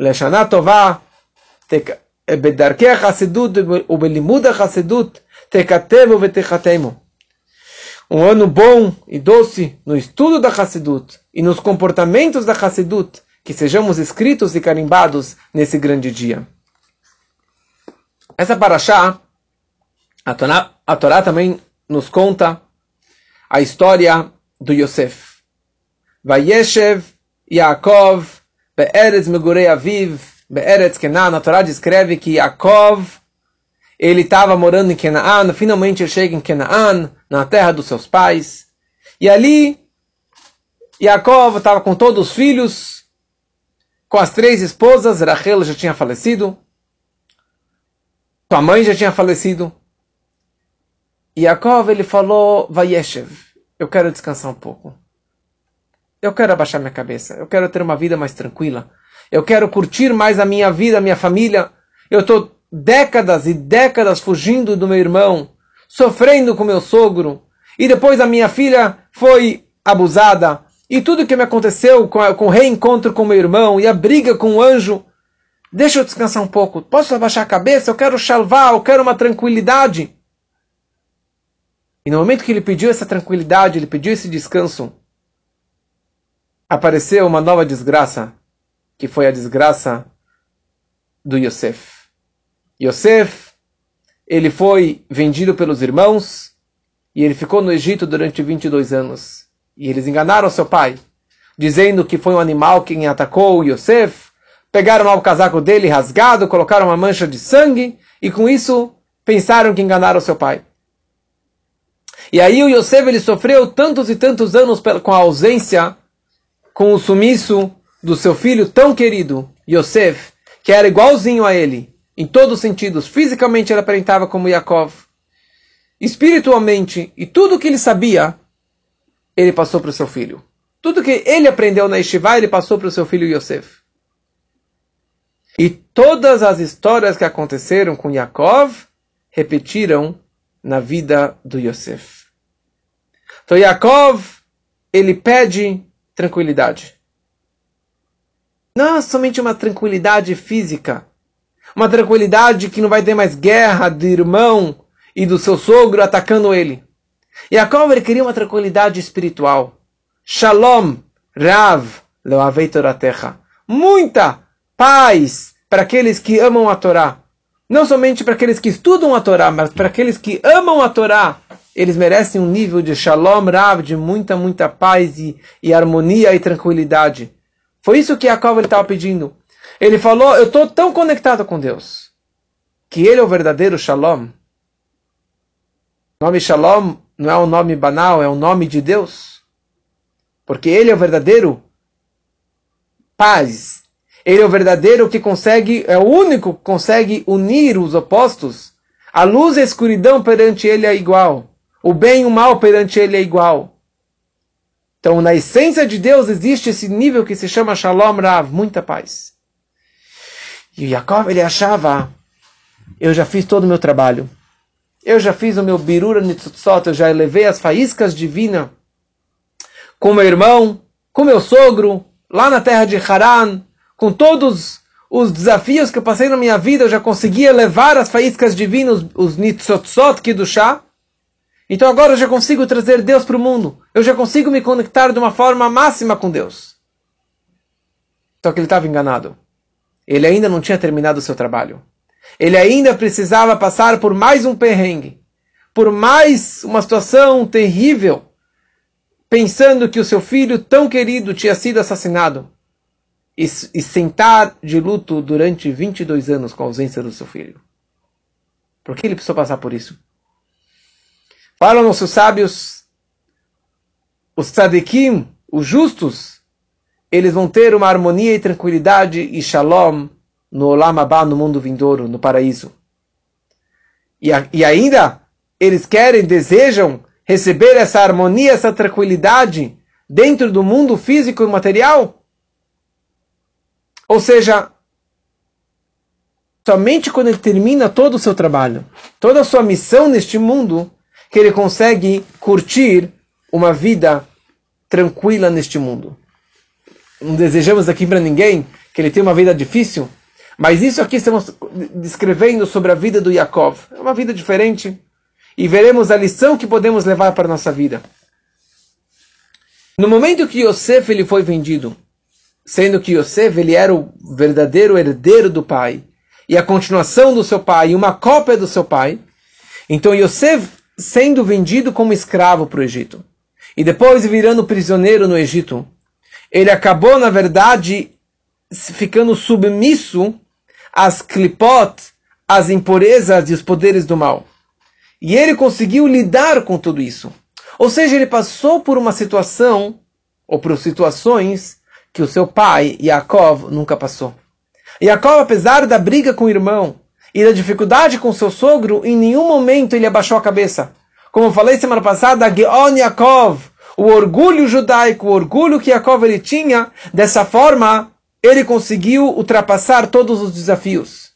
[0.00, 1.02] Leshana Tová,
[2.26, 6.98] Bedarkei HaSedut, Ubelimud HaSedut, Tekatemu Vetechatemu.
[8.10, 13.52] Um ano bom e doce no estudo da Hassidut e nos comportamentos da Hassidut, que
[13.52, 16.48] sejamos escritos e carimbados nesse grande dia.
[18.38, 19.20] Essa paraxá,
[20.24, 22.62] a Torá, a Torá também nos conta
[23.50, 25.40] a história do Yosef.
[26.24, 27.04] Vayeshev
[27.52, 28.39] Yaakov
[28.80, 31.36] Be'eretz Megurei Aviv Be'eretz Kenan.
[31.36, 33.20] A Torá descreve que Yaakov
[33.98, 38.68] ele estava morando em Canaã, finalmente ele chega em Canaã, na terra dos seus pais.
[39.20, 39.86] E ali
[40.98, 43.04] Yaakov estava com todos os filhos,
[44.08, 46.56] com as três esposas, Rachel já tinha falecido,
[48.50, 49.70] sua mãe já tinha falecido.
[51.38, 53.30] Yaakov ele falou, Vayeshev,
[53.78, 54.94] eu quero descansar um pouco.
[56.22, 57.34] Eu quero abaixar minha cabeça.
[57.34, 58.90] Eu quero ter uma vida mais tranquila.
[59.32, 61.70] Eu quero curtir mais a minha vida, a minha família.
[62.10, 65.50] Eu estou décadas e décadas fugindo do meu irmão,
[65.88, 67.42] sofrendo com meu sogro.
[67.78, 70.60] E depois a minha filha foi abusada.
[70.90, 73.94] E tudo que me aconteceu com, a, com o reencontro com meu irmão e a
[73.94, 75.04] briga com o anjo.
[75.72, 76.82] Deixa eu descansar um pouco.
[76.82, 77.90] Posso abaixar a cabeça?
[77.90, 80.14] Eu quero salvar, eu quero uma tranquilidade.
[82.04, 84.92] E no momento que ele pediu essa tranquilidade, ele pediu esse descanso,
[86.70, 88.32] apareceu uma nova desgraça,
[88.96, 90.06] que foi a desgraça
[91.24, 92.04] do Yosef.
[92.80, 93.50] Yosef,
[94.24, 96.52] ele foi vendido pelos irmãos
[97.12, 99.46] e ele ficou no Egito durante 22 anos.
[99.76, 100.96] E eles enganaram seu pai,
[101.58, 104.30] dizendo que foi um animal quem atacou Yosef,
[104.70, 109.74] pegaram lá o casaco dele rasgado, colocaram uma mancha de sangue e com isso pensaram
[109.74, 110.64] que enganaram seu pai.
[112.32, 115.96] E aí o Yosef ele sofreu tantos e tantos anos com a ausência
[116.80, 117.70] com o sumiço
[118.02, 123.06] do seu filho tão querido, Yosef, que era igualzinho a ele, em todos os sentidos.
[123.06, 124.90] Fisicamente ele aparentava como Yaakov.
[126.00, 128.34] Espiritualmente, e tudo que ele sabia,
[129.36, 130.42] ele passou para o seu filho.
[130.80, 133.82] Tudo que ele aprendeu na Yeshiva, ele passou para o seu filho Yosef.
[135.58, 138.86] E todas as histórias que aconteceram com Yaakov
[139.28, 140.18] repetiram
[140.64, 142.24] na vida do Yosef.
[143.44, 144.24] Então Yaakov,
[144.90, 145.84] ele pede
[146.20, 146.94] tranquilidade.
[148.76, 151.06] Não é somente uma tranquilidade física,
[151.74, 154.84] uma tranquilidade que não vai ter mais guerra do irmão
[155.16, 156.84] e do seu sogro atacando ele.
[157.50, 159.78] Yaakov ele queria uma tranquilidade espiritual.
[160.22, 160.96] Shalom,
[161.34, 161.86] Rav,
[162.22, 163.36] Leavei Toratecha.
[163.66, 164.40] Muita
[164.76, 167.18] paz para aqueles que amam a Torá.
[167.66, 171.40] Não somente para aqueles que estudam a Torá, mas para aqueles que amam a Torá
[171.74, 176.40] eles merecem um nível de shalom rav, de muita, muita paz e, e harmonia e
[176.40, 177.32] tranquilidade.
[177.82, 179.34] Foi isso que Jacob estava pedindo.
[179.80, 182.10] Ele falou, eu estou tão conectado com Deus.
[182.88, 184.28] que ele é o verdadeiro Shalom.
[186.20, 189.42] O nome Shalom não é um nome banal, é o um nome de Deus.
[190.44, 191.62] Porque ele é o verdadeiro
[193.16, 193.84] paz.
[194.24, 198.72] Ele é o verdadeiro que consegue, é o único que consegue unir os opostos.
[199.12, 201.49] A luz e a escuridão perante ele é igual.
[201.82, 203.76] O bem e o mal perante ele é igual.
[204.98, 209.32] Então, na essência de Deus existe esse nível que se chama Shalom Rav, muita paz.
[210.76, 212.12] E Yaakov, ele achava,
[213.00, 214.28] eu já fiz todo o meu trabalho.
[215.02, 218.68] Eu já fiz o meu birura nitzutzot, eu já elevei as faíscas divinas
[219.98, 223.62] com meu irmão, com meu sogro, lá na terra de Haran,
[223.96, 228.08] com todos os desafios que eu passei na minha vida, eu já consegui elevar as
[228.08, 230.82] faíscas divinas, os nitzotzot chá.
[231.72, 233.78] Então agora eu já consigo trazer Deus para o mundo.
[233.94, 236.74] Eu já consigo me conectar de uma forma máxima com Deus.
[238.44, 239.38] Só que ele estava enganado.
[240.04, 241.80] Ele ainda não tinha terminado o seu trabalho.
[242.40, 245.22] Ele ainda precisava passar por mais um perrengue,
[245.72, 248.24] por mais uma situação terrível,
[249.28, 252.50] pensando que o seu filho tão querido tinha sido assassinado
[253.38, 257.60] e, e sentar de luto durante 22 anos com a ausência do seu filho.
[258.82, 259.96] Por que ele precisou passar por isso?
[261.62, 262.84] Falam nossos sábios,
[264.34, 266.40] os tzadikim, os justos,
[267.12, 270.08] eles vão ter uma harmonia e tranquilidade e shalom
[270.50, 272.72] no Olam Abba, no mundo vindouro, no paraíso.
[274.18, 275.20] E, a, e ainda,
[275.60, 279.76] eles querem, desejam receber essa harmonia, essa tranquilidade
[280.08, 282.24] dentro do mundo físico e material?
[284.08, 284.72] Ou seja,
[286.66, 288.82] somente quando ele termina todo o seu trabalho,
[289.20, 290.90] toda a sua missão neste mundo,
[291.30, 293.08] que ele consegue curtir
[293.52, 294.26] uma vida
[294.88, 296.16] tranquila neste mundo.
[297.20, 300.08] Não desejamos aqui para ninguém que ele tenha uma vida difícil,
[300.58, 301.54] mas isso aqui estamos
[301.94, 303.78] descrevendo sobre a vida do Yaakov.
[303.92, 304.98] É uma vida diferente
[305.56, 308.02] e veremos a lição que podemos levar para a nossa vida.
[309.96, 311.96] No momento que Yosef ele foi vendido,
[312.66, 316.02] sendo que Yosef ele era o verdadeiro herdeiro do pai
[316.48, 319.18] e a continuação do seu pai e uma cópia do seu pai,
[319.88, 323.24] então Yosef sendo vendido como escravo para o Egito
[323.76, 325.86] e depois virando prisioneiro no Egito,
[326.50, 328.10] ele acabou, na verdade,
[328.72, 330.34] ficando submisso
[330.92, 331.94] às clipot,
[332.46, 334.46] às impurezas e os poderes do mal.
[335.22, 337.32] E ele conseguiu lidar com tudo isso.
[337.78, 340.00] Ou seja, ele passou por uma situação,
[340.46, 341.78] ou por situações,
[342.12, 344.34] que o seu pai, Yaakov, nunca passou.
[345.00, 346.99] Yaakov, apesar da briga com o irmão,
[347.34, 350.92] e da dificuldade com seu sogro, em nenhum momento ele abaixou a cabeça.
[351.30, 353.60] Como eu falei semana passada, Geon Yaakov,
[353.96, 358.10] o orgulho judaico, o orgulho que Yaakov ele tinha, dessa forma
[358.42, 361.32] ele conseguiu ultrapassar todos os desafios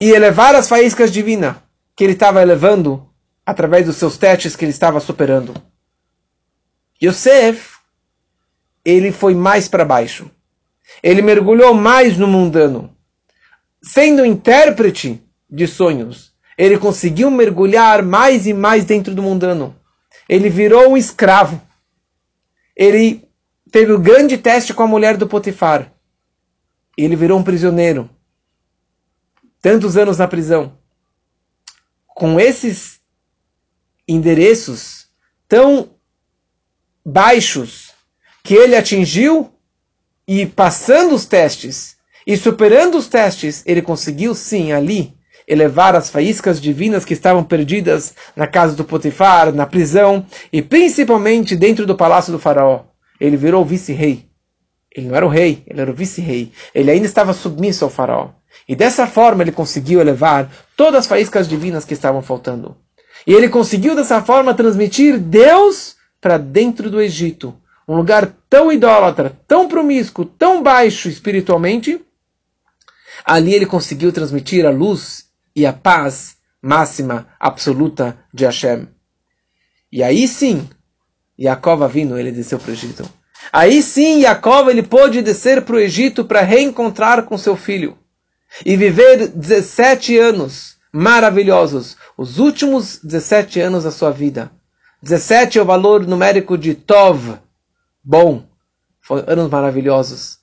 [0.00, 1.56] e elevar as faíscas divinas
[1.96, 3.06] que ele estava elevando
[3.44, 5.54] através dos seus testes que ele estava superando.
[7.02, 7.78] Yosef,
[8.84, 10.30] ele foi mais para baixo.
[11.02, 12.94] Ele mergulhou mais no mundano
[13.82, 19.74] sendo intérprete de sonhos, ele conseguiu mergulhar mais e mais dentro do mundano.
[20.28, 21.60] Ele virou um escravo.
[22.76, 23.26] Ele
[23.70, 25.92] teve o grande teste com a mulher do Potifar.
[26.96, 28.10] Ele virou um prisioneiro.
[29.60, 30.78] Tantos anos na prisão.
[32.06, 33.00] Com esses
[34.06, 35.08] endereços
[35.48, 35.94] tão
[37.04, 37.94] baixos
[38.42, 39.52] que ele atingiu
[40.26, 41.96] e passando os testes,
[42.26, 45.14] e superando os testes, ele conseguiu sim ali
[45.46, 51.56] elevar as faíscas divinas que estavam perdidas na casa do Potifar, na prisão e principalmente
[51.56, 52.84] dentro do palácio do faraó.
[53.20, 54.26] Ele virou vice-rei.
[54.94, 56.52] Ele não era o rei, ele era o vice-rei.
[56.74, 58.30] Ele ainda estava submisso ao faraó.
[58.68, 62.76] E dessa forma ele conseguiu elevar todas as faíscas divinas que estavam faltando.
[63.26, 67.54] E ele conseguiu dessa forma transmitir Deus para dentro do Egito.
[67.88, 72.00] Um lugar tão idólatra, tão promíscuo, tão baixo espiritualmente,
[73.24, 78.88] Ali ele conseguiu transmitir a luz e a paz máxima, absoluta de Hashem.
[79.90, 80.68] E aí sim,
[81.38, 83.10] Yaakov vindo, ele desceu para o Egito.
[83.52, 87.96] Aí sim, Yaakov ele pôde descer para o Egito para reencontrar com seu filho
[88.64, 94.50] e viver 17 anos maravilhosos, os últimos 17 anos da sua vida.
[95.02, 97.38] 17 é o valor numérico de Tov,
[98.04, 98.44] bom.
[99.00, 100.38] Foram anos maravilhosos.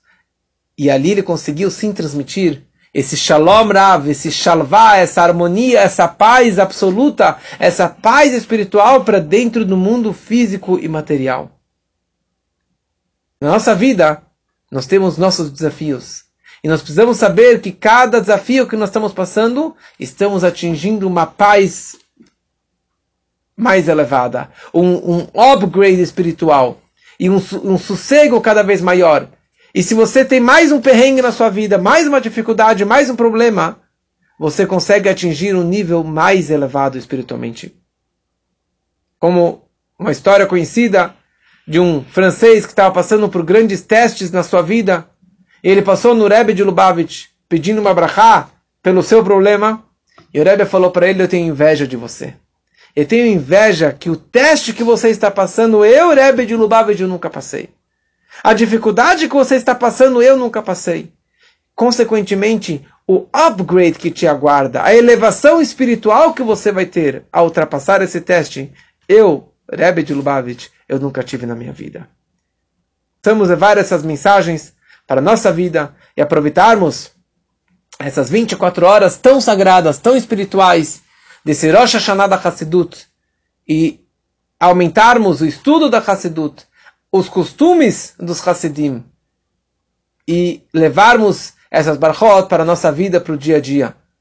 [0.76, 2.67] E ali ele conseguiu sim transmitir
[2.98, 9.64] esse shalom rav, esse shalvá, essa harmonia, essa paz absoluta, essa paz espiritual para dentro
[9.64, 11.52] do mundo físico e material.
[13.40, 14.20] Na nossa vida,
[14.68, 16.24] nós temos nossos desafios.
[16.62, 21.96] E nós precisamos saber que cada desafio que nós estamos passando, estamos atingindo uma paz
[23.56, 26.80] mais elevada, um, um upgrade espiritual
[27.18, 29.28] e um, um sossego cada vez maior.
[29.74, 33.16] E se você tem mais um perrengue na sua vida, mais uma dificuldade, mais um
[33.16, 33.78] problema,
[34.38, 37.74] você consegue atingir um nível mais elevado espiritualmente.
[39.18, 41.14] Como uma história conhecida
[41.66, 45.06] de um francês que estava passando por grandes testes na sua vida,
[45.62, 48.48] ele passou no Rebbe de Lubavitch pedindo uma brachá
[48.82, 49.84] pelo seu problema,
[50.32, 52.34] e o Rebbe falou para ele, eu tenho inveja de você.
[52.94, 57.08] Eu tenho inveja que o teste que você está passando, eu, Rebbe de Lubavitch, eu
[57.08, 57.68] nunca passei.
[58.42, 61.12] A dificuldade que você está passando, eu nunca passei.
[61.74, 68.02] Consequentemente, o upgrade que te aguarda, a elevação espiritual que você vai ter ao ultrapassar
[68.02, 68.72] esse teste,
[69.08, 72.08] eu, Rebbe de Lubavitch, eu nunca tive na minha vida.
[73.24, 74.74] Vamos levar essas mensagens
[75.06, 77.10] para a nossa vida e aproveitarmos
[77.98, 81.02] essas 24 horas tão sagradas, tão espirituais
[81.44, 83.06] desse Rosh Hashanah da Hassidut
[83.66, 84.00] e
[84.60, 86.66] aumentarmos o estudo da Hassidut,
[87.10, 89.04] os costumes dos Hassidim
[90.26, 93.96] e levarmos essas barchot para a nossa vida, para o dia a dia.